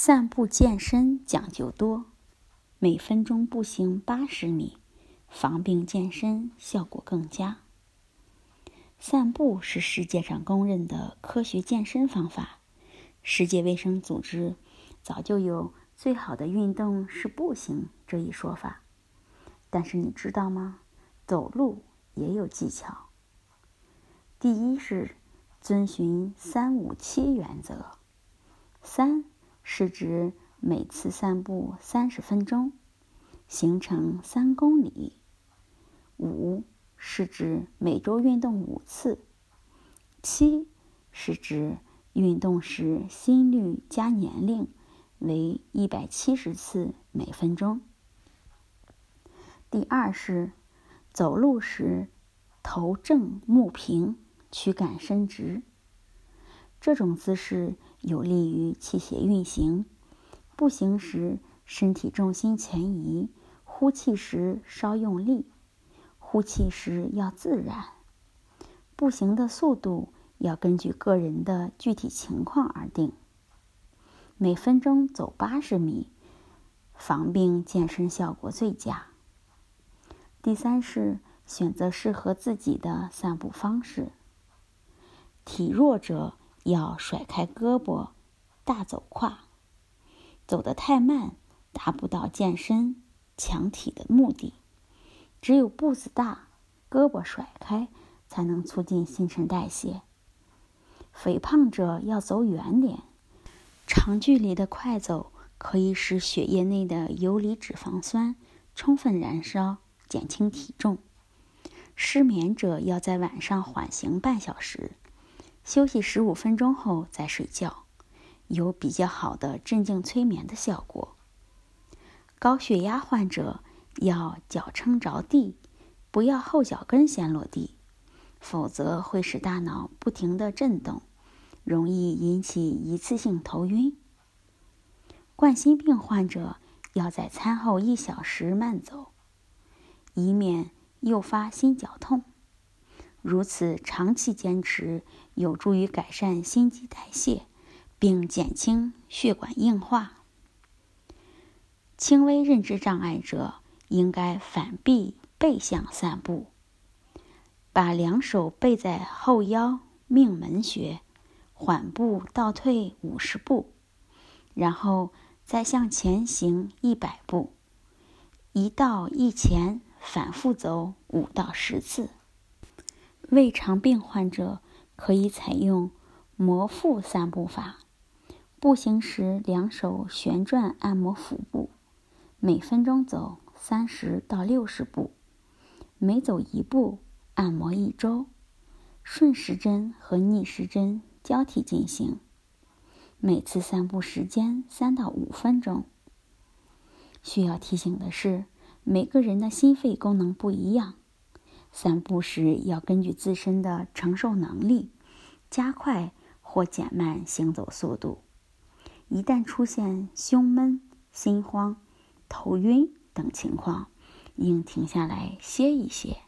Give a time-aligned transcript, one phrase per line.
[0.00, 2.04] 散步健身讲究多，
[2.78, 4.78] 每分钟步行八十米，
[5.28, 7.56] 防病健身效果更佳。
[9.00, 12.60] 散步是世界上公认的科学健身方法，
[13.24, 14.54] 世界卫生组织
[15.02, 18.82] 早就有“最好的运动是步行”这一说法。
[19.68, 20.78] 但是你知道吗？
[21.26, 21.82] 走路
[22.14, 23.08] 也有技巧。
[24.38, 25.16] 第一是
[25.60, 27.96] 遵循“三五七”原则，
[28.80, 29.24] 三。
[29.70, 32.72] 是指每次散步三十分钟，
[33.48, 35.18] 行程三公里。
[36.16, 36.64] 五
[36.96, 39.22] 是指每周运动五次。
[40.22, 40.66] 七
[41.12, 41.76] 是指
[42.14, 44.68] 运动时心率加年龄
[45.18, 47.82] 为一百七十次每分钟。
[49.70, 50.50] 第二是
[51.12, 52.08] 走路时
[52.62, 54.16] 头正目平，
[54.50, 55.60] 躯干伸直。
[56.80, 59.84] 这种姿势有利于气血运行。
[60.54, 63.28] 步行时，身体重心前移，
[63.64, 65.46] 呼气时稍用力，
[66.18, 67.84] 呼气时要自然。
[68.96, 73.12] 步行的速度要根据个人的具体情况而定。
[74.36, 76.08] 每分钟走八十米，
[76.94, 79.06] 防病健身效果最佳。
[80.42, 84.12] 第三是选择适合自己的散步方式。
[85.44, 86.34] 体弱者。
[86.70, 88.10] 要甩开胳膊，
[88.64, 89.38] 大走胯，
[90.46, 91.32] 走得太慢，
[91.72, 93.02] 达不到健身
[93.36, 94.52] 强体的目的。
[95.40, 96.48] 只有步子大，
[96.90, 97.88] 胳膊甩开，
[98.28, 100.02] 才能促进新陈代谢。
[101.12, 103.00] 肥胖者要走远点，
[103.86, 108.36] 长距离的快走可以使血液内的游离脂肪酸
[108.74, 110.98] 充分燃烧，减轻体重。
[111.96, 114.92] 失眠者要在晚上缓行半小时。
[115.68, 117.84] 休息十五分钟后再睡觉，
[118.46, 121.14] 有比较好的镇静催眠的效果。
[122.38, 123.60] 高血压患者
[123.96, 125.58] 要脚撑着地，
[126.10, 127.74] 不要后脚跟先落地，
[128.40, 131.02] 否则会使大脑不停的震动，
[131.64, 133.94] 容易引起一次性头晕。
[135.36, 136.56] 冠心病患者
[136.94, 139.08] 要在餐后一小时慢走，
[140.14, 140.70] 以免
[141.00, 142.24] 诱发心绞痛。
[143.28, 145.02] 如此长期坚持，
[145.34, 147.42] 有助于改善心肌代谢，
[147.98, 150.14] 并减轻血管硬化。
[151.98, 153.56] 轻微认知障碍者
[153.88, 156.46] 应该反臂背向散步，
[157.74, 161.00] 把两手背在后腰，命门穴，
[161.52, 163.74] 缓步倒退五十步，
[164.54, 165.10] 然后
[165.44, 167.52] 再向前行一百步，
[168.54, 172.08] 一倒一前，反复走五到十次。
[173.30, 174.60] 胃肠病患者
[174.96, 175.90] 可以采用
[176.36, 177.78] 摩腹散步法，
[178.58, 181.68] 步行时两手旋转按摩腹部，
[182.40, 185.10] 每分钟走三十到六十步，
[185.98, 187.00] 每走一步
[187.34, 188.24] 按摩一周，
[189.02, 192.18] 顺时针和逆时针交替进行，
[193.18, 195.84] 每次散步时间三到五分钟。
[197.22, 198.46] 需要提醒的是，
[198.84, 200.94] 每个人的心肺功能不一样。
[201.80, 204.90] 散步时要根据自身的承受能力，
[205.48, 208.24] 加快或减慢行走速度。
[209.06, 210.80] 一旦出现胸闷、
[211.12, 211.80] 心慌、
[212.28, 213.86] 头晕等情况，
[214.34, 216.22] 应停下来歇一歇。